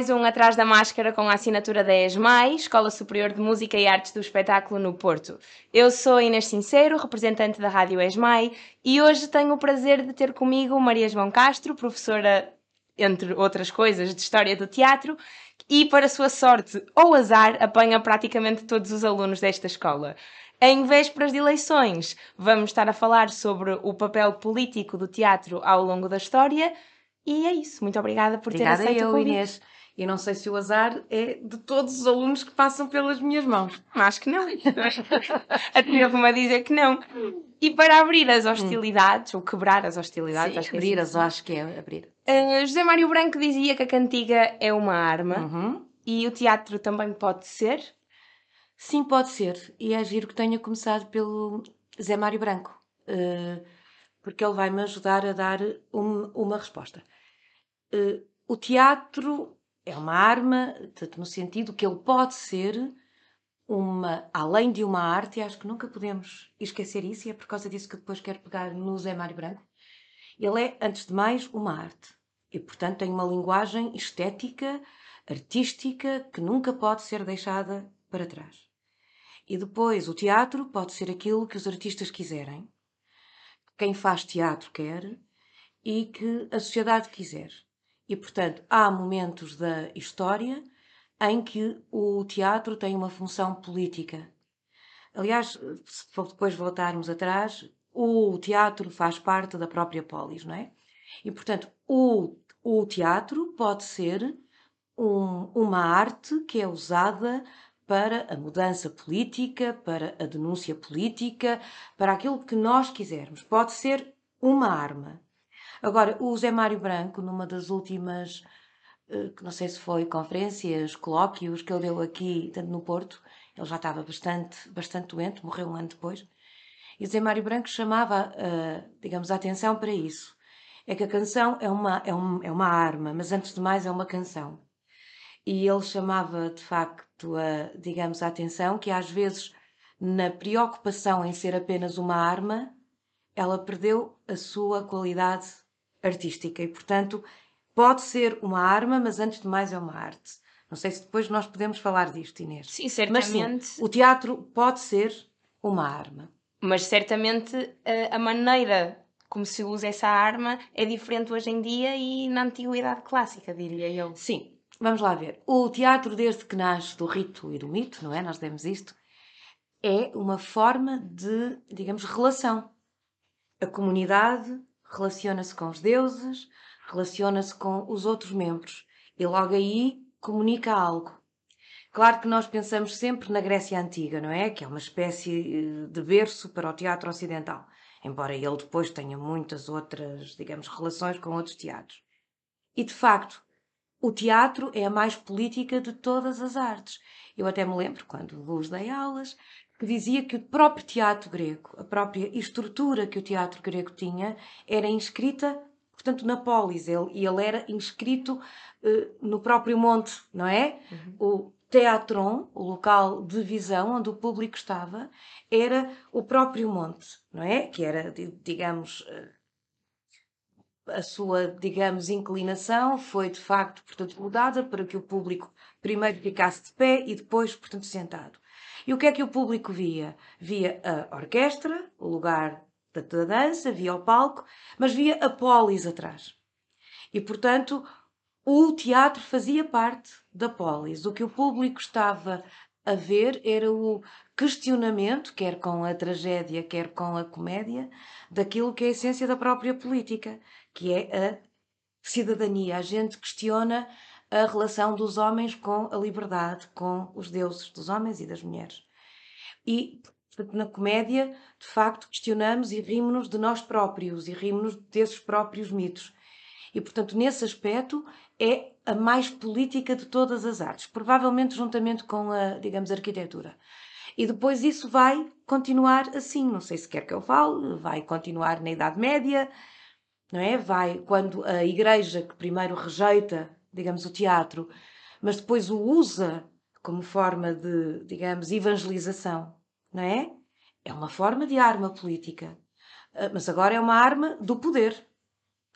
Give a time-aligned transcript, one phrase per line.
[0.00, 3.86] Mais um Atrás da Máscara com a assinatura da ESMAI, Escola Superior de Música e
[3.86, 5.38] Artes do Espetáculo no Porto.
[5.74, 8.50] Eu sou Inês Sincero, representante da Rádio ESMAI,
[8.82, 12.50] e hoje tenho o prazer de ter comigo Maria João Castro, professora,
[12.96, 15.18] entre outras coisas, de História do Teatro,
[15.68, 20.16] e, para sua sorte ou azar, apanha praticamente todos os alunos desta escola.
[20.58, 25.84] Em vésperas de eleições, vamos estar a falar sobre o papel político do teatro ao
[25.84, 26.72] longo da história.
[27.26, 27.84] E é isso.
[27.84, 29.28] Muito obrigada por obrigada ter aceito eu, o convite.
[29.28, 29.60] Inês.
[29.96, 33.44] E não sei se o azar é de todos os alunos que passam pelas minhas
[33.44, 33.82] mãos.
[33.94, 34.46] Acho que não.
[35.74, 37.00] Atrevo-me a dizer que não.
[37.60, 41.10] E para abrir as hostilidades, ou quebrar as hostilidades, Sim, acho que é abrir, assim.
[41.10, 42.08] as, acho que é abrir.
[42.26, 45.86] Uh, José Mário Branco dizia que a cantiga é uma arma Uhum.
[46.06, 47.82] e o teatro também pode ser.
[48.76, 49.74] Sim, pode ser.
[49.78, 51.62] E é giro que tenha começado pelo
[52.00, 53.60] Zé Mário Branco, eh,
[54.22, 55.60] porque ele vai-me ajudar a dar
[55.92, 57.02] um- uma resposta.
[57.92, 60.74] Eh, o teatro é uma arma,
[61.16, 62.92] no sentido que ele pode ser
[63.66, 67.46] uma, além de uma arte, e acho que nunca podemos esquecer isso, e é por
[67.46, 69.62] causa disso que depois quero pegar no Zé Mário Branco.
[70.38, 72.14] Ele é, antes de mais, uma arte.
[72.52, 74.82] E, portanto, tem uma linguagem estética,
[75.28, 78.68] artística, que nunca pode ser deixada para trás.
[79.48, 82.68] E depois, o teatro pode ser aquilo que os artistas quiserem,
[83.78, 85.18] quem faz teatro quer
[85.84, 87.50] e que a sociedade quiser.
[88.10, 90.64] E, portanto, há momentos da história
[91.20, 94.28] em que o teatro tem uma função política.
[95.14, 100.72] Aliás, se depois voltarmos atrás, o teatro faz parte da própria polis, não é?
[101.24, 104.36] E, portanto, o, o teatro pode ser
[104.98, 107.44] um- uma arte que é usada
[107.86, 111.60] para a mudança política, para a denúncia política,
[111.96, 113.42] para aquilo que nós quisermos.
[113.44, 115.20] Pode ser uma arma.
[115.82, 118.42] Agora, o Zé Mário Branco, numa das últimas,
[119.08, 123.22] eh, não sei se foi conferências, colóquios que ele deu aqui, tanto no Porto,
[123.56, 126.26] ele já estava bastante, bastante doente, morreu um ano depois,
[127.00, 130.36] e o Zé Mário Branco chamava, eh, digamos, a atenção para isso.
[130.86, 133.86] É que a canção é uma, é, um- é uma arma, mas antes de mais
[133.86, 134.60] é uma canção.
[135.46, 139.54] E ele chamava, de facto, a, digamos, a atenção que às vezes,
[140.00, 142.74] na preocupação em ser apenas uma arma,
[143.36, 145.46] ela perdeu a sua qualidade
[146.02, 147.22] artística e, portanto,
[147.74, 150.32] pode ser uma arma, mas antes de mais é uma arte.
[150.70, 152.70] Não sei se depois nós podemos falar disto, Inês.
[152.70, 153.66] Sim, Mas certamente.
[153.66, 155.12] sim, o teatro pode ser
[155.62, 156.30] uma arma.
[156.60, 161.96] Mas certamente a, a maneira como se usa essa arma é diferente hoje em dia
[161.96, 164.14] e na antiguidade clássica, diria eu.
[164.16, 165.40] Sim, vamos lá ver.
[165.46, 168.20] O teatro, desde que nasce do rito e do mito, não é?
[168.22, 168.94] Nós demos isto,
[169.82, 172.70] é uma forma de, digamos, relação.
[173.60, 174.60] A comunidade
[174.90, 176.48] relaciona-se com os deuses,
[176.88, 178.86] relaciona-se com os outros membros
[179.18, 181.18] e logo aí comunica algo.
[181.92, 184.50] Claro que nós pensamos sempre na Grécia Antiga, não é?
[184.50, 187.66] Que é uma espécie eh, de berço para o teatro ocidental,
[188.04, 192.00] embora ele depois tenha muitas outras, digamos, relações com outros teatros.
[192.76, 193.42] E de facto,
[194.00, 197.00] o teatro é a mais política de todas as artes.
[197.36, 199.36] Eu até me lembro, quando vos dei aulas,
[199.80, 204.36] que dizia que o próprio teatro grego, a própria estrutura que o teatro grego tinha,
[204.68, 205.58] era inscrita,
[205.94, 206.86] portanto, na polis.
[206.86, 208.38] Ele, e ele era inscrito
[208.82, 210.80] eh, no próprio monte, não é?
[211.18, 215.10] O teatron, o local de visão onde o público estava,
[215.50, 217.66] era o próprio monte, não é?
[217.66, 219.30] Que era, di- digamos, eh,
[220.88, 225.50] a sua, digamos, inclinação foi de facto, portanto, mudada para que o público
[225.80, 228.39] primeiro ficasse de pé e depois, portanto, sentado.
[228.90, 230.16] E o que é que o público via?
[230.40, 234.44] Via a orquestra, o lugar da, da dança, via o palco,
[234.76, 236.34] mas via a polis atrás.
[237.14, 237.86] E, portanto,
[238.44, 241.06] o teatro fazia parte da polis.
[241.06, 242.42] O que o público estava
[242.84, 244.02] a ver era o
[244.36, 247.88] questionamento, quer com a tragédia, quer com a comédia,
[248.28, 250.40] daquilo que é a essência da própria política,
[250.74, 251.38] que é a
[252.02, 252.78] cidadania.
[252.78, 253.88] A gente questiona
[254.30, 258.84] a relação dos homens com a liberdade, com os deuses dos homens e das mulheres.
[259.66, 260.00] E
[260.52, 266.14] na comédia, de facto, questionamos e rimos-nos de nós próprios e rimos-nos desses próprios mitos.
[266.74, 268.04] E, portanto, nesse aspecto,
[268.38, 273.56] é a mais política de todas as artes, provavelmente juntamente com a, digamos, a arquitetura.
[274.16, 278.60] E depois isso vai continuar assim, não sei se quer que eu fale, vai continuar
[278.60, 279.50] na Idade Média,
[280.32, 280.56] não é?
[280.56, 284.68] Vai quando a Igreja, que primeiro rejeita, digamos, o teatro,
[285.20, 286.44] mas depois o usa
[286.82, 289.54] como forma de, digamos, evangelização,
[289.92, 290.30] não é?
[290.84, 292.56] É uma forma de arma política.
[293.14, 295.06] Ah, mas agora é uma arma do poder,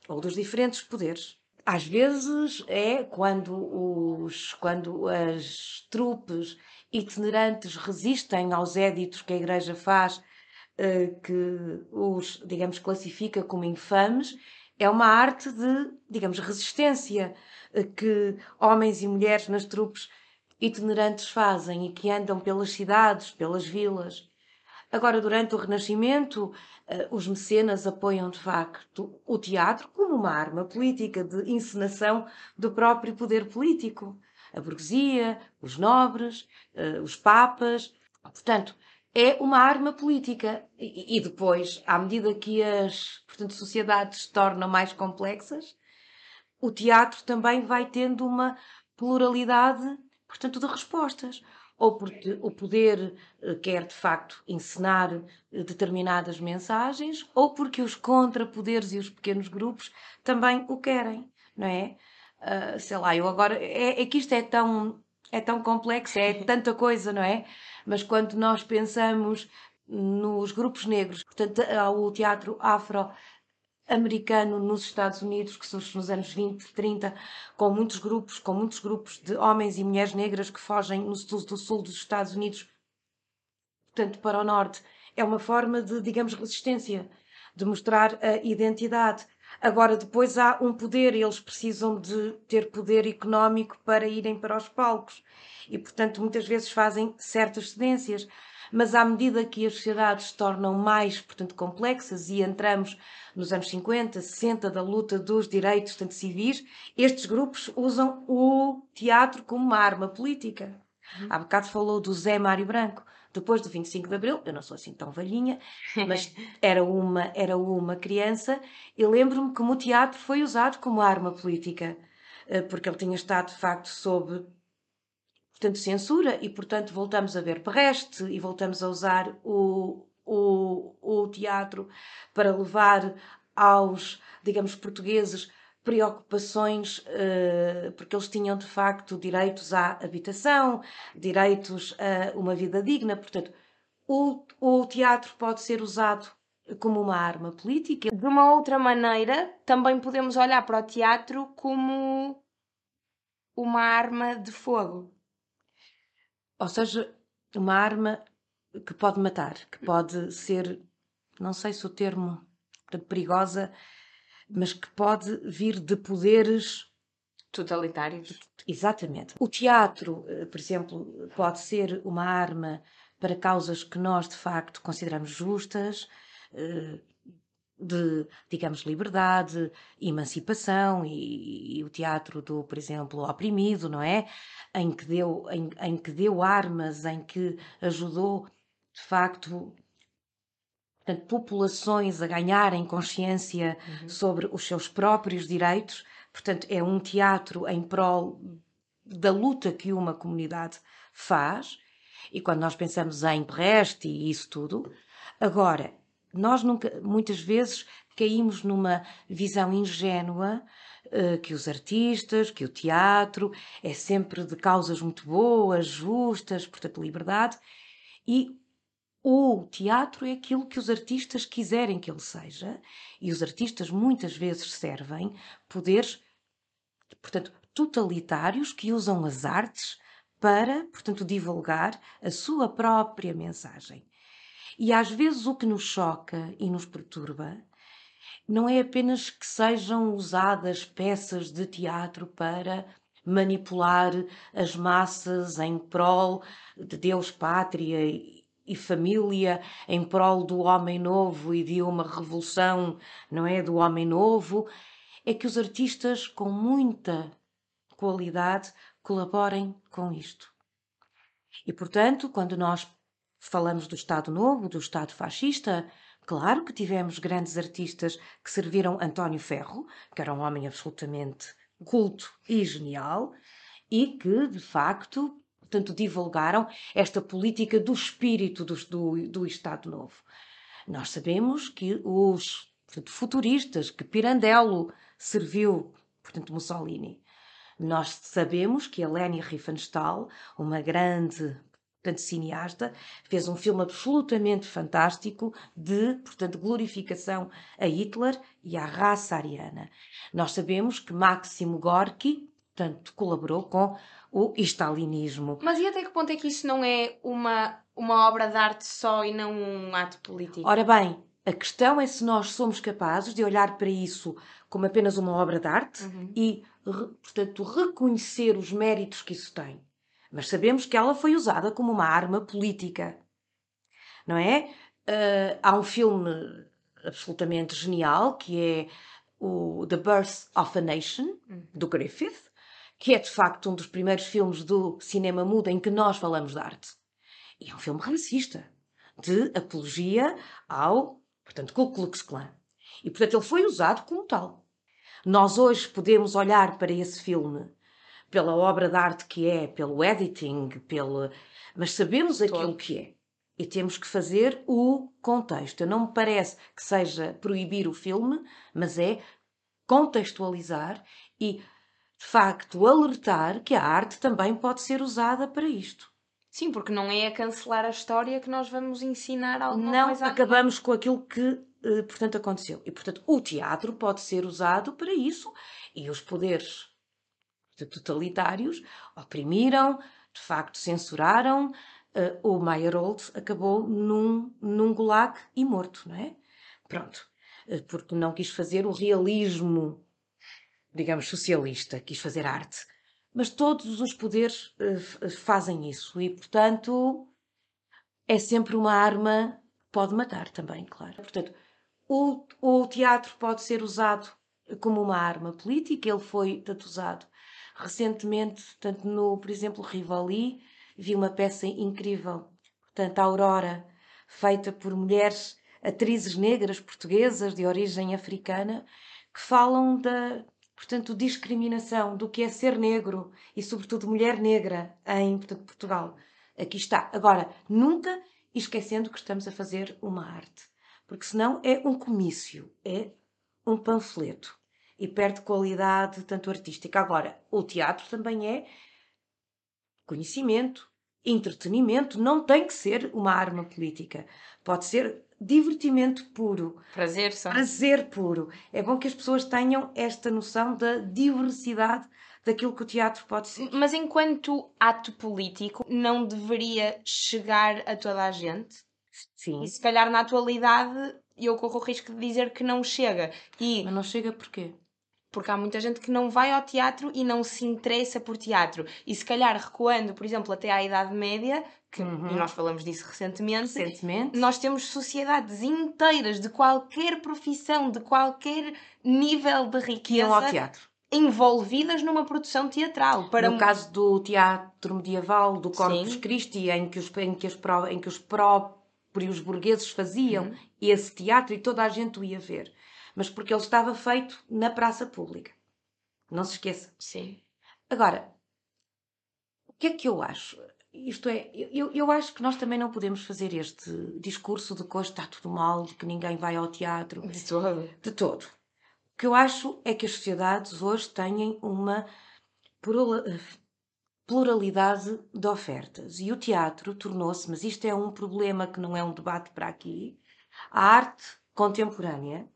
[0.09, 1.39] ou dos diferentes poderes.
[1.67, 3.55] Às vezes é quando,
[4.23, 6.59] os, quando as trupes
[6.93, 10.23] itinerantes resistem aos éditos que a Igreja faz,
[10.79, 14.37] ah, que os, digamos, classifica como infames,
[14.79, 17.35] é uma arte de, digamos, resistência
[17.75, 20.09] ah, que homens e mulheres nas trupes
[20.61, 24.29] itinerantes fazem e que andam pelas cidades, pelas vilas.
[24.91, 26.53] Agora, durante o Renascimento,
[26.87, 32.27] eh, os mecenas apoiam de facto o teatro como uma arma política de encenação
[32.57, 34.17] do próprio poder político.
[34.53, 37.93] A burguesia, os nobres, eh, os papas.
[38.23, 38.77] Portanto,
[39.15, 40.65] é uma arma política.
[40.79, 45.77] E depois, à medida que as portanto, sociedades se tornam mais complexas,
[46.61, 48.57] o teatro também vai tendo uma
[48.97, 49.99] pluralidade
[50.35, 51.43] portanto, de respostas.
[51.77, 57.97] Ou porque o poder eh, quer, de facto, encenar eh, determinadas mensagens, ou porque os
[57.97, 61.97] contrapoderes e os pequenos grupos também o querem, não é?
[62.41, 63.57] Uh, sei lá, eu agora.
[63.59, 65.03] É, é que isto é tão,
[65.33, 67.45] é tão complexo, é tanta coisa, não é?
[67.87, 69.49] Mas quando nós pensamos
[69.87, 73.11] nos grupos negros, portanto, ao teatro afro
[73.87, 77.15] americano nos Estados Unidos, que surge nos anos 20, 30,
[77.57, 81.45] com muitos grupos, com muitos grupos de homens e mulheres negras que fogem no sul,
[81.45, 82.69] do sul dos Estados Unidos,
[83.95, 84.83] portanto, para o norte.
[85.15, 87.09] É uma forma de, digamos, resistência,
[87.55, 89.27] de mostrar a identidade.
[89.65, 94.69] Agora, depois há um poder, eles precisam de ter poder económico para irem para os
[94.69, 95.25] palcos.
[95.71, 98.29] E, portanto, muitas vezes fazem certas cedências
[98.75, 102.99] mas à medida que as sociedades se tornam mais, portanto, complexas e entramos
[103.35, 106.65] nos anos 50, 60 da luta dos direitos tanto civis,
[106.97, 110.75] estes grupos usam o teatro como uma arma política.
[111.21, 111.29] Uhum.
[111.31, 113.05] Há bocado falou do Zé Mário Branco.
[113.35, 115.59] Depois do 25 de Abril, eu não sou assim tão velhinha,
[116.07, 116.33] mas
[116.63, 118.61] era uma, era uma criança,
[118.97, 121.97] e lembro-me como o teatro foi usado como arma política,
[122.47, 124.47] eh, porque ele tinha estado, de facto, sob
[125.51, 131.29] portanto, censura, e portanto voltamos a ver Perreste e voltamos a usar o, o, o
[131.29, 131.89] teatro
[132.33, 133.15] para levar
[133.57, 135.51] aos, digamos, portugueses
[135.85, 140.83] preocupações, uh, porque eles tinham de facto direitos à habitação,
[141.15, 143.53] direitos a uma vida digna, portanto,
[144.07, 146.29] o teatro pode ser usado
[146.79, 148.11] como uma arma política.
[148.15, 152.43] De uma outra maneira, também podemos olhar para o teatro como
[153.57, 155.13] uma arma de fogo.
[156.59, 157.15] Ou seja,
[157.55, 158.25] uma arma
[158.87, 160.81] que pode matar, que pode ser,
[161.39, 162.45] não sei se o termo
[163.09, 163.73] perigosa,
[164.55, 166.87] mas que pode vir de poderes
[167.51, 168.39] totalitários.
[168.67, 169.35] Exatamente.
[169.39, 172.83] O teatro, eh, por exemplo, pode ser uma arma
[173.19, 176.09] para causas que nós de facto consideramos justas,
[176.53, 177.01] eh,
[177.79, 179.71] de, digamos, liberdade,
[180.01, 184.27] emancipação e, e, o teatro do, por exemplo, oprimido, não é?
[184.75, 188.47] Em que deu, em, em que deu armas, em que ajudou,
[188.93, 189.75] de facto,
[191.05, 194.09] portanto, populações a ganharem consciência uhum.
[194.09, 196.05] sobre os seus próprios direitos.
[196.33, 198.41] Portanto, é um teatro em prol
[199.05, 200.79] da luta que uma comunidade
[201.13, 201.79] faz.
[202.33, 204.91] E quando nós pensamos em Brecht e isso tudo,
[205.39, 205.93] agora
[206.33, 210.63] nós nunca, muitas vezes caímos numa visão ingênua
[211.07, 217.03] uh, que os artistas, que o teatro é sempre de causas muito boas, justas, portanto,
[217.03, 217.59] liberdade,
[218.27, 218.59] e
[219.27, 222.79] o teatro é aquilo que os artistas quiserem que ele seja,
[223.19, 225.35] e os artistas muitas vezes servem
[225.67, 226.23] poderes,
[227.23, 229.99] portanto, totalitários que usam as artes
[230.39, 234.07] para, portanto, divulgar a sua própria mensagem.
[234.79, 237.57] E às vezes o que nos choca e nos perturba
[238.47, 242.85] não é apenas que sejam usadas peças de teatro para
[243.25, 244.13] manipular
[244.53, 246.43] as massas em prol
[246.77, 247.99] de Deus, pátria
[248.67, 252.99] e família, em prol do homem novo e de uma revolução,
[253.31, 254.69] não é, do homem novo,
[255.25, 257.31] é que os artistas com muita
[257.97, 260.53] qualidade colaborem com isto.
[261.67, 262.89] E portanto, quando nós
[263.39, 265.87] falamos do Estado Novo, do Estado Fascista,
[266.27, 271.55] claro que tivemos grandes artistas que serviram António Ferro, que era um homem absolutamente
[271.85, 273.33] culto e genial,
[273.91, 280.15] e que, de facto, portanto, divulgaram esta política do espírito do, do, do Estado Novo.
[280.87, 287.21] Nós sabemos que os portanto, futuristas, que Pirandello serviu, portanto, Mussolini.
[287.79, 291.59] Nós sabemos que a Leni Riefenstahl, uma grande
[292.05, 292.93] portanto, cineasta,
[293.25, 299.91] fez um filme absolutamente fantástico de, portanto, glorificação a Hitler e à raça ariana.
[300.33, 303.97] Nós sabemos que Máximo Gorki, portanto, colaborou com
[304.33, 305.59] o stalinismo.
[305.63, 308.85] Mas e até que ponto é que isso não é uma, uma obra de arte
[308.85, 310.69] só e não um ato político?
[310.69, 314.37] Ora bem, a questão é se nós somos capazes de olhar para isso
[314.69, 316.33] como apenas uma obra de arte uhum.
[316.35, 316.65] e,
[317.23, 319.81] portanto, reconhecer os méritos que isso tem.
[320.33, 323.17] Mas sabemos que ela foi usada como uma arma política.
[324.27, 324.69] Não é?
[325.07, 326.31] Uh, há um filme
[327.05, 328.89] absolutamente genial que é
[329.39, 331.67] o The Birth of a Nation, uhum.
[331.73, 332.51] do Griffith,
[333.05, 336.53] que é de facto um dos primeiros filmes do cinema mudo em que nós falamos
[336.53, 336.89] de arte.
[337.61, 338.67] E é um filme racista,
[339.21, 340.35] de apologia
[340.67, 342.51] ao, portanto, Ku Klux Klan.
[343.05, 344.67] E, portanto, ele foi usado como tal.
[345.27, 347.71] Nós hoje podemos olhar para esse filme
[348.31, 351.29] pela obra de arte que é, pelo editing, pelo...
[351.77, 352.55] mas sabemos Todo.
[352.57, 353.15] aquilo que é.
[353.59, 355.85] E temos que fazer o contexto.
[355.85, 358.41] Não me parece que seja proibir o filme,
[358.73, 359.21] mas é
[359.87, 361.05] contextualizar
[361.39, 361.63] e
[362.19, 366.13] de facto, alertar que a arte também pode ser usada para isto.
[366.51, 370.25] Sim, porque não é a cancelar a história que nós vamos ensinar alguma não, coisa.
[370.25, 372.81] Não, acabamos com aquilo que, eh, portanto, aconteceu.
[372.87, 375.53] E, portanto, o teatro pode ser usado para isso
[375.97, 376.95] e os poderes
[377.77, 378.81] totalitários
[379.17, 379.99] oprimiram,
[380.33, 381.73] de facto, censuraram.
[382.15, 386.37] Uh, o Meyerhold acabou num, num gulag e morto, não é?
[386.89, 387.29] Pronto.
[387.67, 390.04] Uh, porque não quis fazer o realismo
[390.95, 392.87] digamos, socialista, quis fazer arte.
[393.33, 397.29] Mas todos os poderes uh, fazem isso e, portanto,
[398.29, 401.17] é sempre uma arma que pode matar também, claro.
[401.17, 401.53] Portanto,
[402.09, 404.31] o, o teatro pode ser usado
[404.81, 407.27] como uma arma política, ele foi tanto usado
[407.77, 410.61] recentemente, tanto no, por exemplo, Rivoli,
[410.97, 412.49] vi uma peça incrível,
[412.95, 413.87] portanto, Aurora,
[414.29, 418.87] feita por mulheres atrizes negras portuguesas de origem africana,
[419.35, 420.45] que falam da,
[420.75, 426.17] portanto, discriminação do que é ser negro e, sobretudo, mulher negra em portanto, Portugal.
[426.59, 427.11] Aqui está.
[427.13, 428.23] Agora, nunca
[428.55, 430.69] esquecendo que estamos a fazer uma arte,
[431.07, 433.11] porque senão é um comício, é
[433.67, 434.57] um panfleto
[434.99, 437.01] e perde qualidade tanto artística.
[437.01, 438.67] Agora, o teatro também é
[440.07, 440.89] conhecimento,
[441.25, 444.27] entretenimento, não tem que ser uma arma política.
[444.63, 446.81] Pode ser divertimento puro.
[446.93, 447.51] Prazer só.
[447.51, 448.49] Prazer puro.
[448.73, 452.09] É bom que as pessoas tenham esta noção da diversidade
[452.45, 453.71] daquilo que o teatro pode ser.
[453.73, 458.75] Mas enquanto ato político, não deveria chegar a toda a gente?
[459.37, 459.63] Sim.
[459.63, 463.33] E se calhar na atualidade eu corro o risco de dizer que não chega.
[463.59, 463.83] E...
[463.85, 464.73] Mas não chega porquê?
[465.35, 468.87] Porque há muita gente que não vai ao teatro e não se interessa por teatro.
[469.05, 472.37] E se calhar recuando, por exemplo, até à Idade Média, que uhum.
[472.37, 479.67] nós falamos disso recentemente, recentemente, nós temos sociedades inteiras de qualquer profissão, de qualquer nível
[479.67, 480.33] de riqueza.
[480.33, 480.83] ao teatro.
[481.11, 483.29] Envolvidas numa produção teatral.
[483.29, 483.51] Para...
[483.51, 486.15] No caso do teatro medieval, do Corpus.
[486.17, 487.59] Christi, em que, os, em, que os,
[487.91, 490.55] em que os próprios burgueses faziam uhum.
[490.81, 492.73] esse teatro e toda a gente o ia ver
[493.15, 495.53] mas porque ele estava feito na praça pública.
[496.31, 496.93] Não se esqueça.
[496.99, 497.41] Sim.
[497.89, 498.35] Agora,
[499.69, 500.61] o que é que eu acho?
[500.93, 503.91] Isto é, eu, eu acho que nós também não podemos fazer este
[504.21, 507.21] discurso de que hoje está tudo mal, de que ninguém vai ao teatro.
[507.23, 507.91] De todo.
[508.01, 508.45] De todo.
[508.45, 512.07] O que eu acho é que as sociedades hoje têm uma
[514.27, 516.21] pluralidade de ofertas.
[516.21, 519.69] E o teatro tornou-se, mas isto é um problema que não é um debate para
[519.69, 520.19] aqui,
[520.71, 522.49] a arte contemporânea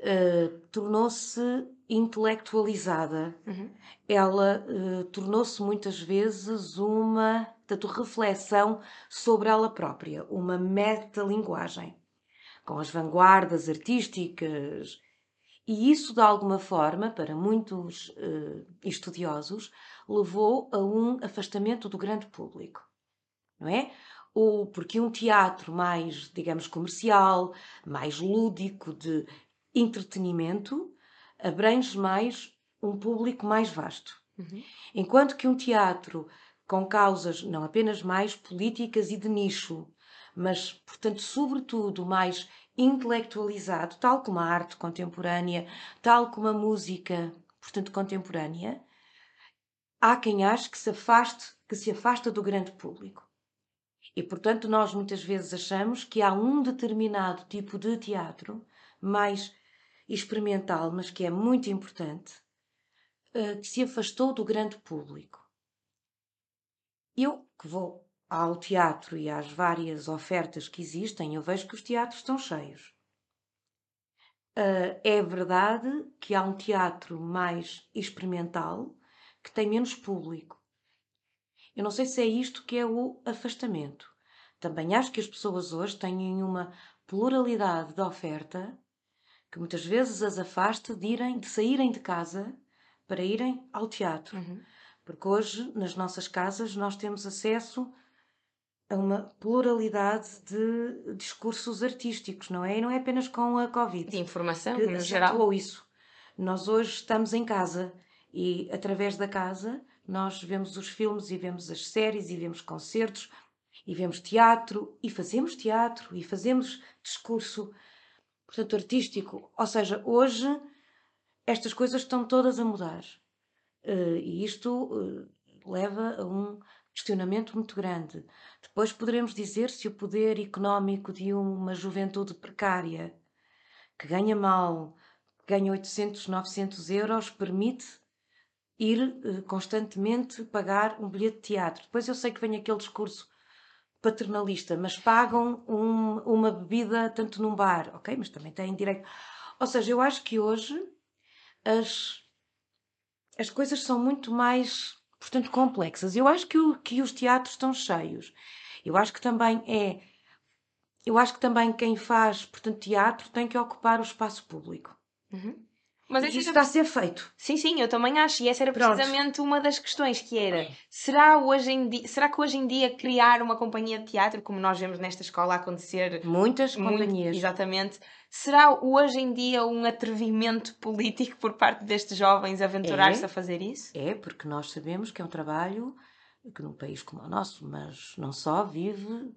[0.00, 1.40] uh, tornou-se
[1.88, 3.34] intelectualizada.
[3.46, 3.70] Uhum.
[4.08, 11.96] Ela uh, tornou-se muitas vezes uma portanto, reflexão sobre ela própria, uma metalinguagem,
[12.64, 15.00] com as vanguardas artísticas.
[15.66, 19.72] E isso, de alguma forma, para muitos uh, estudiosos,
[20.08, 22.80] levou a um afastamento do grande público.
[23.58, 23.90] Não é?
[24.32, 27.52] Ou porque um teatro mais, digamos, comercial,
[27.84, 29.26] mais lúdico, de
[29.78, 30.94] entretenimento
[31.38, 34.20] abrange mais um público mais vasto.
[34.38, 34.62] Uhum.
[34.94, 36.28] Enquanto que um teatro
[36.66, 39.86] com causas não apenas mais políticas e de nicho,
[40.34, 45.66] mas, portanto, sobretudo mais intelectualizado, tal como a arte contemporânea,
[46.02, 48.82] tal como a música, portanto, contemporânea,
[50.00, 53.26] há quem ache que se afaste, que se afasta do grande público.
[54.14, 58.64] E, portanto, nós muitas vezes achamos que há um determinado tipo de teatro
[59.00, 59.54] mais
[60.08, 62.34] experimental, mas que é muito importante,
[63.34, 65.40] eh, que se afastou do grande público.
[67.16, 71.82] Eu que vou ao teatro e às várias ofertas que existem, eu vejo que os
[71.82, 72.94] teatros estão cheios.
[74.58, 78.96] Uh, é verdade que há um teatro mais experimental
[79.42, 80.60] que tem menos público.
[81.74, 84.10] Eu não sei se é isto que é o afastamento.
[84.58, 86.72] Também acho que as pessoas hoje têm uma
[87.06, 88.76] pluralidade de oferta
[89.50, 92.54] que muitas vezes as afasta de, irem, de saírem de casa
[93.06, 94.36] para irem ao teatro.
[94.36, 94.60] Uhum.
[95.04, 97.92] Porque hoje, nas nossas casas, nós temos acesso
[98.88, 102.78] a uma pluralidade de discursos artísticos, não é?
[102.78, 104.10] E não é apenas com a Covid.
[104.10, 105.38] De informação, que no geral.
[105.38, 105.86] Ou isso.
[106.36, 107.92] Nós hoje estamos em casa
[108.32, 113.30] e, através da casa, nós vemos os filmes e vemos as séries e vemos concertos
[113.86, 117.72] e vemos teatro e fazemos teatro e fazemos discurso,
[118.46, 119.50] portanto, artístico.
[119.56, 120.48] Ou seja, hoje
[121.46, 123.04] estas coisas estão todas a mudar.
[123.84, 125.28] Uh, e isto uh,
[125.70, 126.58] leva a um
[126.92, 128.24] questionamento muito grande.
[128.62, 133.14] Depois poderemos dizer se o poder económico de uma juventude precária,
[133.98, 134.96] que ganha mal,
[135.46, 137.86] ganha 800, 900 euros, permite
[138.78, 141.82] ir eh, constantemente pagar um bilhete de teatro.
[141.84, 143.28] Depois eu sei que vem aquele discurso
[144.02, 148.16] paternalista, mas pagam um, uma bebida tanto num bar, ok?
[148.16, 149.08] Mas também têm direito.
[149.58, 150.80] Ou seja, eu acho que hoje
[151.64, 152.22] as,
[153.38, 156.16] as coisas são muito mais portanto, complexas.
[156.16, 158.32] Eu acho que, o, que os teatros estão cheios.
[158.84, 160.00] Eu acho que também é.
[161.04, 164.96] Eu acho que também quem faz, portanto, teatro tem que ocupar o espaço público.
[165.32, 165.65] Uhum.
[166.08, 167.32] Mas isso está a ser feito.
[167.36, 168.42] Sim, sim, eu também acho.
[168.42, 169.42] E essa era precisamente Pronto.
[169.42, 173.42] uma das questões que era: será, hoje em dia, será que hoje em dia criar
[173.42, 176.24] uma companhia de teatro, como nós vemos nesta escola acontecer?
[176.24, 177.36] Muitas muito, companhias.
[177.36, 177.98] Exatamente.
[178.30, 183.60] Será hoje em dia um atrevimento político por parte destes jovens aventurar-se é, a fazer
[183.60, 183.90] isso?
[183.94, 185.96] É, porque nós sabemos que é um trabalho
[186.54, 189.34] que num país como o nosso, mas não só, vive de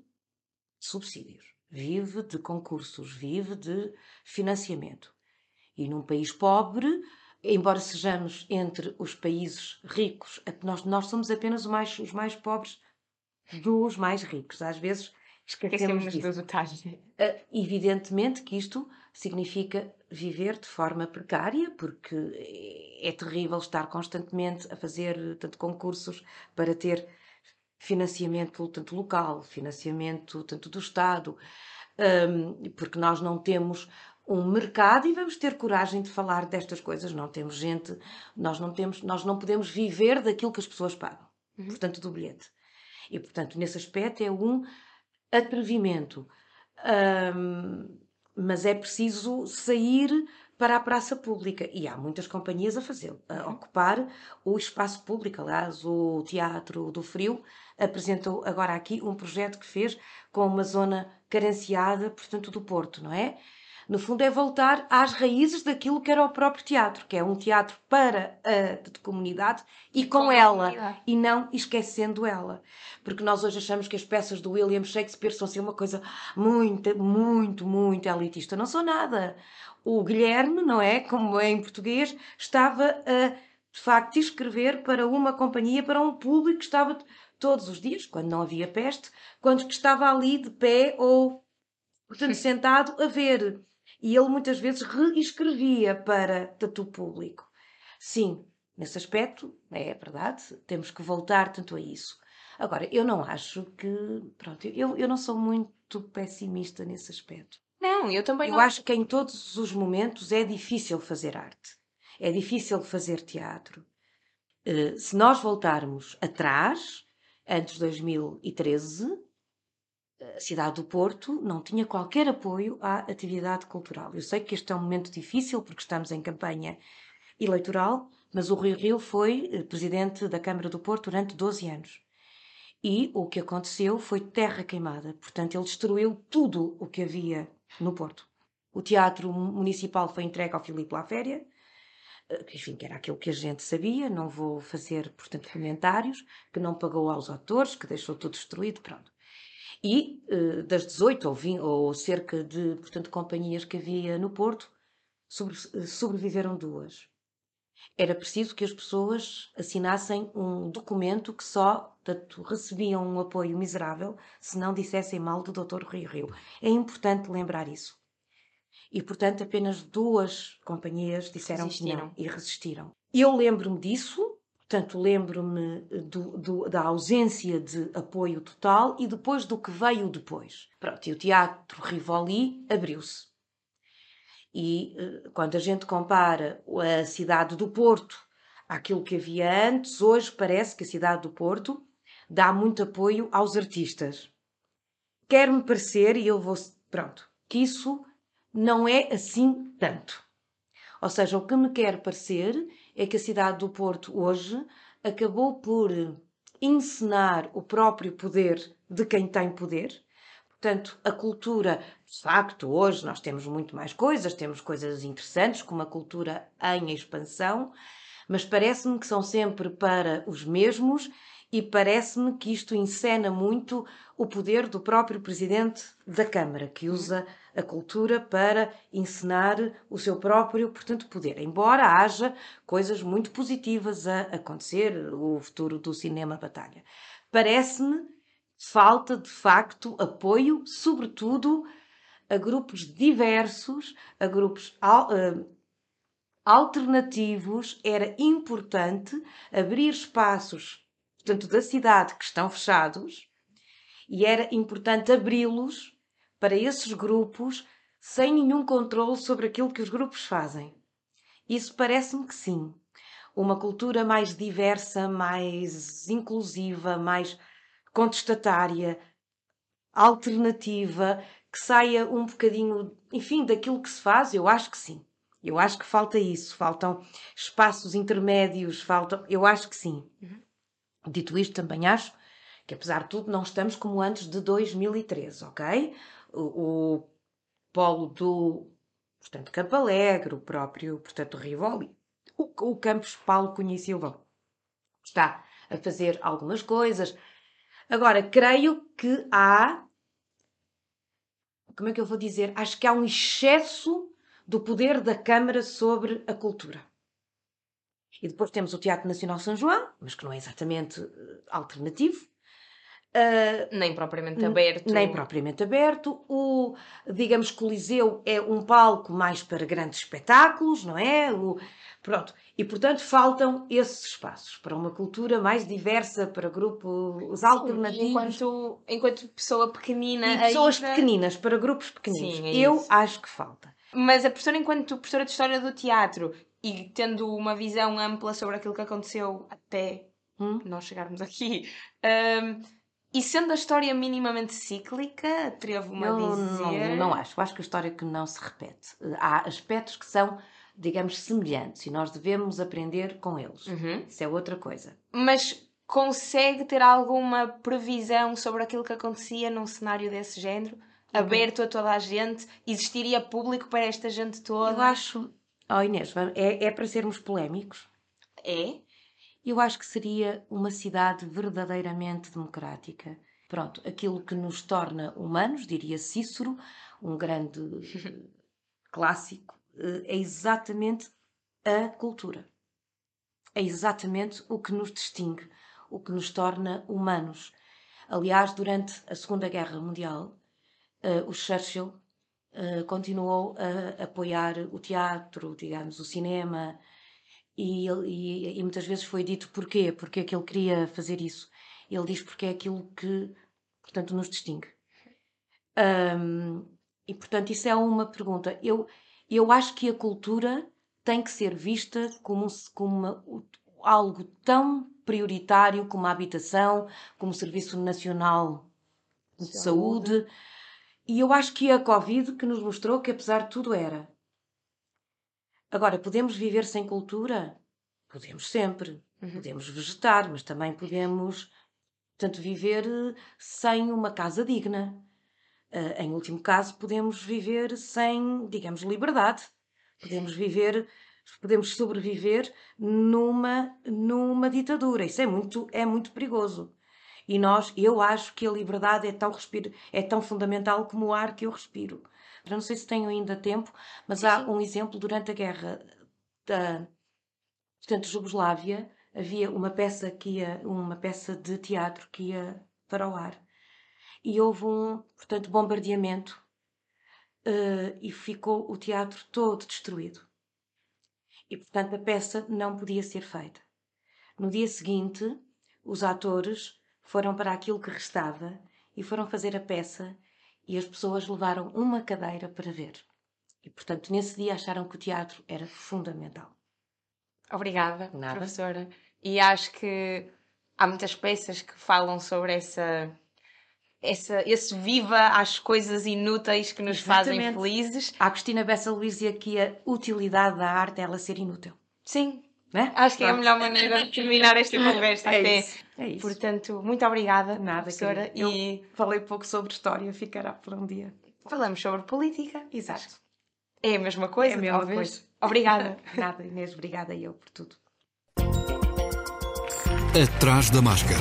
[0.79, 3.91] subsídios, vive de concursos, vive de
[4.23, 5.12] financiamento.
[5.79, 7.01] E num país pobre,
[7.41, 12.81] embora sejamos entre os países ricos, nós, nós somos apenas os mais, os mais pobres
[13.63, 14.61] dos mais ricos.
[14.61, 15.13] Às vezes
[15.47, 16.41] esquecemos disso.
[16.41, 24.75] Uh, evidentemente que isto significa viver de forma precária, porque é terrível estar constantemente a
[24.75, 26.21] fazer tanto concursos
[26.53, 27.07] para ter
[27.77, 31.37] financiamento tanto local, financiamento tanto do Estado,
[31.99, 33.89] um, porque nós não temos
[34.29, 37.11] um mercado e vamos ter coragem de falar destas coisas.
[37.11, 37.97] Não temos gente,
[38.37, 41.65] nós não temos, nós não podemos viver daquilo que as pessoas pagam, uhum.
[41.65, 42.47] portanto, do bilhete.
[43.09, 44.63] E, portanto, nesse aspecto é um
[45.31, 46.27] atrevimento.
[47.35, 47.97] Um,
[48.35, 50.09] mas é preciso sair
[50.59, 51.67] para a praça pública.
[51.73, 53.53] E há muitas companhias a fazê-lo, a uhum.
[53.53, 54.07] ocupar
[54.45, 55.41] o espaço público.
[55.41, 57.41] Aliás, o Teatro do Frio
[57.79, 59.97] apresentou agora aqui um projeto que fez
[60.31, 63.39] com uma zona carenciada, portanto, do Porto, não é?
[63.89, 67.34] No fundo, é voltar às raízes daquilo que era o próprio teatro, que é um
[67.34, 72.62] teatro para a comunidade e com, com ela, e não esquecendo ela.
[73.04, 76.04] Porque nós hoje achamos que as peças do William Shakespeare são assim uma coisa
[76.38, 78.56] muito, muito, muito elitista.
[78.56, 79.36] Não são nada.
[79.84, 80.99] O Guilherme, não é?
[80.99, 83.30] Como é em português, estava a,
[83.71, 86.95] de facto, escrever para uma companhia, para um público que estava
[87.39, 89.10] todos os dias, quando não havia peste,
[89.41, 91.43] quando estava ali de pé ou,
[92.08, 93.67] portanto, sentado a ver.
[94.01, 97.45] E ele muitas vezes reescrevia para tatu público.
[97.99, 98.45] Sim,
[98.77, 102.17] nesse aspecto, é verdade, temos que voltar tanto a isso.
[102.57, 103.88] Agora, eu não acho que.
[104.38, 107.57] Pronto, eu, eu não sou muito pessimista nesse aspecto.
[107.79, 108.59] Não, eu também eu não.
[108.59, 111.77] Eu acho que em todos os momentos é difícil fazer arte.
[112.19, 113.85] É difícil fazer teatro.
[114.67, 117.05] Uh, se nós voltarmos atrás,
[117.47, 119.07] antes de 2013,
[120.36, 124.13] a cidade do Porto não tinha qualquer apoio à atividade cultural.
[124.13, 126.77] Eu sei que este é um momento difícil porque estamos em campanha
[127.39, 132.01] eleitoral, mas o Rui Rio foi eh, presidente da Câmara do Porto durante 12 anos.
[132.84, 135.13] E o que aconteceu foi terra queimada.
[135.15, 138.27] Portanto, ele destruiu tudo o que havia no Porto.
[138.73, 141.45] O Teatro Municipal foi entregue ao Filipe Laféria.
[142.29, 146.60] eh, enfim, que era aquilo que a gente sabia, não vou fazer, portanto, comentários, que
[146.60, 149.12] não pagou aos autores, que deixou tudo destruído, pronto.
[149.83, 154.69] E uh, das 18 ou, 20, ou cerca de, portanto, companhias que havia no Porto,
[155.27, 157.07] sobre, sobreviveram duas.
[157.97, 164.17] Era preciso que as pessoas assinassem um documento que só portanto, recebiam um apoio miserável
[164.41, 165.85] se não dissessem mal do Dr.
[165.85, 166.35] Rio Rio.
[166.61, 167.97] É importante lembrar isso.
[168.91, 172.09] E, portanto, apenas duas companhias disseram resistiram.
[172.11, 172.95] que não e resistiram.
[173.13, 174.38] Eu lembro-me disso,
[174.69, 175.82] portanto, lembro-me
[176.69, 180.69] da ausência de apoio total e depois do que veio depois.
[180.79, 183.27] Pronto, e o Teatro Rivoli abriu-se.
[184.53, 186.63] E eh, quando a gente compara
[187.01, 188.15] a cidade do Porto
[188.67, 191.84] àquilo que havia antes, hoje parece que a cidade do Porto
[192.29, 194.32] dá muito apoio aos artistas.
[195.27, 196.55] Quer-me parecer, e eu vou.
[196.91, 198.05] Pronto, que isso
[198.53, 200.23] não é assim tanto.
[201.01, 202.55] Ou seja, o que me quer parecer
[202.99, 204.62] é que a cidade do Porto hoje
[205.01, 205.89] acabou por
[206.62, 210.03] encenar o próprio poder de quem tem poder.
[210.49, 215.81] Portanto, a cultura, de facto, hoje nós temos muito mais coisas, temos coisas interessantes, como
[215.81, 217.71] a cultura em expansão,
[218.27, 221.09] mas parece-me que são sempre para os mesmos
[221.53, 223.85] e parece-me que isto encena muito
[224.17, 229.57] o poder do próprio presidente da Câmara, que usa a cultura para encenar
[229.89, 231.39] o seu próprio, portanto, poder.
[231.39, 232.35] Embora haja
[232.65, 236.83] coisas muito positivas a acontecer, o futuro do cinema batalha.
[237.31, 238.07] Parece-me
[238.57, 241.63] falta, de facto, apoio, sobretudo
[242.29, 244.77] a grupos diversos, a grupos
[246.45, 247.79] alternativos.
[247.83, 250.85] Era importante abrir espaços
[251.17, 253.27] portanto, da cidade que estão fechados
[254.07, 255.95] e era importante abri-los
[256.39, 257.67] para esses grupos
[257.99, 260.73] sem nenhum controle sobre aquilo que os grupos fazem.
[261.47, 262.73] Isso parece-me que sim.
[263.36, 267.38] Uma cultura mais diversa, mais inclusiva, mais
[267.93, 268.99] contestatária,
[269.93, 275.06] alternativa, que saia um bocadinho, enfim, daquilo que se faz, eu acho que sim.
[275.43, 277.02] Eu acho que falta isso, faltam
[277.36, 280.08] espaços intermédios, faltam, eu acho que sim.
[280.21, 280.41] Uhum.
[281.08, 282.13] Dito isto, também acho
[282.67, 285.95] que, apesar de tudo, não estamos como antes de 2013, ok?
[286.33, 287.09] O, o
[287.73, 288.71] polo do,
[289.19, 291.95] portanto, Campo Alegre, o próprio, portanto, Rivoli,
[292.37, 294.23] o, o Campos Paulo Cunha e Silva
[295.03, 297.15] está a fazer algumas coisas.
[297.89, 299.83] Agora, creio que há,
[301.75, 302.53] como é que eu vou dizer?
[302.55, 304.13] Acho que há um excesso
[304.45, 306.83] do poder da Câmara sobre a cultura.
[308.21, 312.28] E depois temos o Teatro Nacional São João, mas que não é exatamente uh, alternativo.
[313.15, 314.93] Uh, nem propriamente aberto.
[314.93, 316.23] Nem propriamente aberto.
[316.29, 316.75] O,
[317.11, 321.33] digamos, Coliseu é um palco mais para grandes espetáculos, não é?
[321.33, 321.57] O,
[322.03, 322.33] pronto.
[322.55, 328.09] E, portanto, faltam esses espaços para uma cultura mais diversa, para grupos alternativos.
[328.09, 330.35] Enquanto, enquanto pessoa pequenina.
[330.35, 332.37] E pessoas pequeninas, para grupos pequeninos.
[332.37, 332.87] Sim, é Eu isso.
[332.89, 333.73] acho que falta.
[333.91, 336.31] Mas a professora, enquanto professora de História do Teatro,
[336.63, 340.59] e tendo uma visão ampla sobre aquilo que aconteceu até hum?
[340.65, 341.69] nós chegarmos aqui.
[342.03, 342.61] Um,
[343.13, 346.89] e sendo a história minimamente cíclica, atrevo-me a dizer.
[346.89, 347.39] Não, não acho.
[347.39, 348.95] Eu acho que a história que não se repete.
[349.19, 350.37] Há aspectos que são,
[350.75, 353.65] digamos, semelhantes e nós devemos aprender com eles.
[353.65, 354.05] Uhum.
[354.07, 354.95] Isso é outra coisa.
[355.11, 360.75] Mas consegue ter alguma previsão sobre aquilo que acontecia num cenário desse género?
[360.75, 361.19] Uhum.
[361.21, 362.47] Aberto a toda a gente?
[362.67, 364.71] Existiria público para esta gente toda?
[364.73, 365.33] Eu acho,
[365.71, 367.87] Oh Inês, é, é para sermos polémicos?
[368.43, 368.79] É?
[369.49, 373.17] Eu acho que seria uma cidade verdadeiramente democrática.
[373.47, 376.55] Pronto, aquilo que nos torna humanos, diria Cícero,
[377.01, 377.59] um grande
[378.91, 381.09] clássico, eh, é exatamente
[381.65, 382.47] a cultura.
[383.55, 385.49] É exatamente o que nos distingue,
[385.89, 387.51] o que nos torna humanos.
[388.07, 390.39] Aliás, durante a Segunda Guerra Mundial,
[391.03, 396.79] uh, o Churchill uh, continuou a apoiar o teatro, digamos, o cinema,
[397.61, 401.49] e, e, e, muitas vezes foi dito porquê, porque é que ele queria fazer isso.
[401.89, 403.31] Ele diz porque é aquilo que,
[403.81, 404.67] portanto, nos distingue.
[405.77, 406.65] Um,
[407.07, 408.57] e, portanto, isso é uma pergunta.
[408.63, 408.87] Eu,
[409.29, 410.65] eu acho que a cultura
[411.03, 413.25] tem que ser vista como, como uma,
[413.83, 418.69] algo tão prioritário como a habitação, como o Serviço Nacional
[419.37, 420.27] de Saúde, Saúde
[421.09, 424.07] e eu acho que a Covid que nos mostrou que, apesar de tudo, era.
[425.71, 427.60] Agora, podemos viver sem cultura?
[428.10, 429.03] Podemos sempre.
[429.21, 429.32] Uhum.
[429.34, 431.51] Podemos vegetar, mas também podemos,
[432.17, 434.97] portanto, viver eh, sem uma casa digna.
[435.71, 439.43] Uh, em último caso, podemos viver sem, digamos, liberdade.
[440.01, 440.88] Podemos viver
[441.38, 445.05] podemos sobreviver numa, numa ditadura.
[445.05, 446.73] Isso é muito, é muito perigoso.
[447.27, 451.13] E nós, eu acho que a liberdade é tão, respiro, é tão fundamental como o
[451.13, 452.01] ar que eu respiro.
[452.45, 453.71] Eu não sei se tenho ainda tempo,
[454.08, 455.80] mas há um exemplo durante a guerra
[456.45, 456.88] da
[457.80, 463.15] portanto, Jugoslávia, havia uma peça que ia, uma peça de teatro que ia para o
[463.15, 463.39] ar.
[464.23, 466.39] E houve um, portanto, bombardeamento
[467.47, 470.21] uh, e ficou o teatro todo destruído.
[471.49, 473.60] E, portanto, a peça não podia ser feita.
[474.38, 475.25] No dia seguinte,
[475.84, 478.60] os atores foram para aquilo que restava
[478.95, 480.15] e foram fazer a peça
[480.69, 482.93] e as pessoas levaram uma cadeira para ver.
[483.65, 486.55] E, portanto, nesse dia acharam que o teatro era fundamental.
[487.51, 488.36] Obrigada, Nada.
[488.38, 488.88] professora.
[489.23, 490.32] E acho que
[490.77, 493.12] há muitas peças que falam sobre essa,
[493.99, 497.45] essa, esse viva às coisas inúteis que nos Exatamente.
[497.45, 498.13] fazem felizes.
[498.19, 501.73] A Cristina Bessa Luís dizia que a utilidade da arte é ela ser inútil.
[502.05, 502.43] Sim.
[502.71, 502.91] Né?
[502.95, 503.36] Acho que Pronto.
[503.36, 505.34] é a melhor maneira de terminar esta conversa.
[505.34, 506.21] é, isso, é isso.
[506.21, 508.32] Portanto, muito obrigada, Nada, professora.
[508.36, 511.13] E falei pouco sobre história, ficará por um dia.
[511.49, 512.63] Falamos sobre política.
[512.71, 513.15] Exato.
[513.82, 514.97] É a mesma coisa, é a mesma talvez.
[514.97, 515.21] coisa.
[515.41, 515.97] Obrigada.
[516.17, 517.75] Nada, Inês, obrigada eu por tudo.
[520.21, 521.19] Atrás da máscara.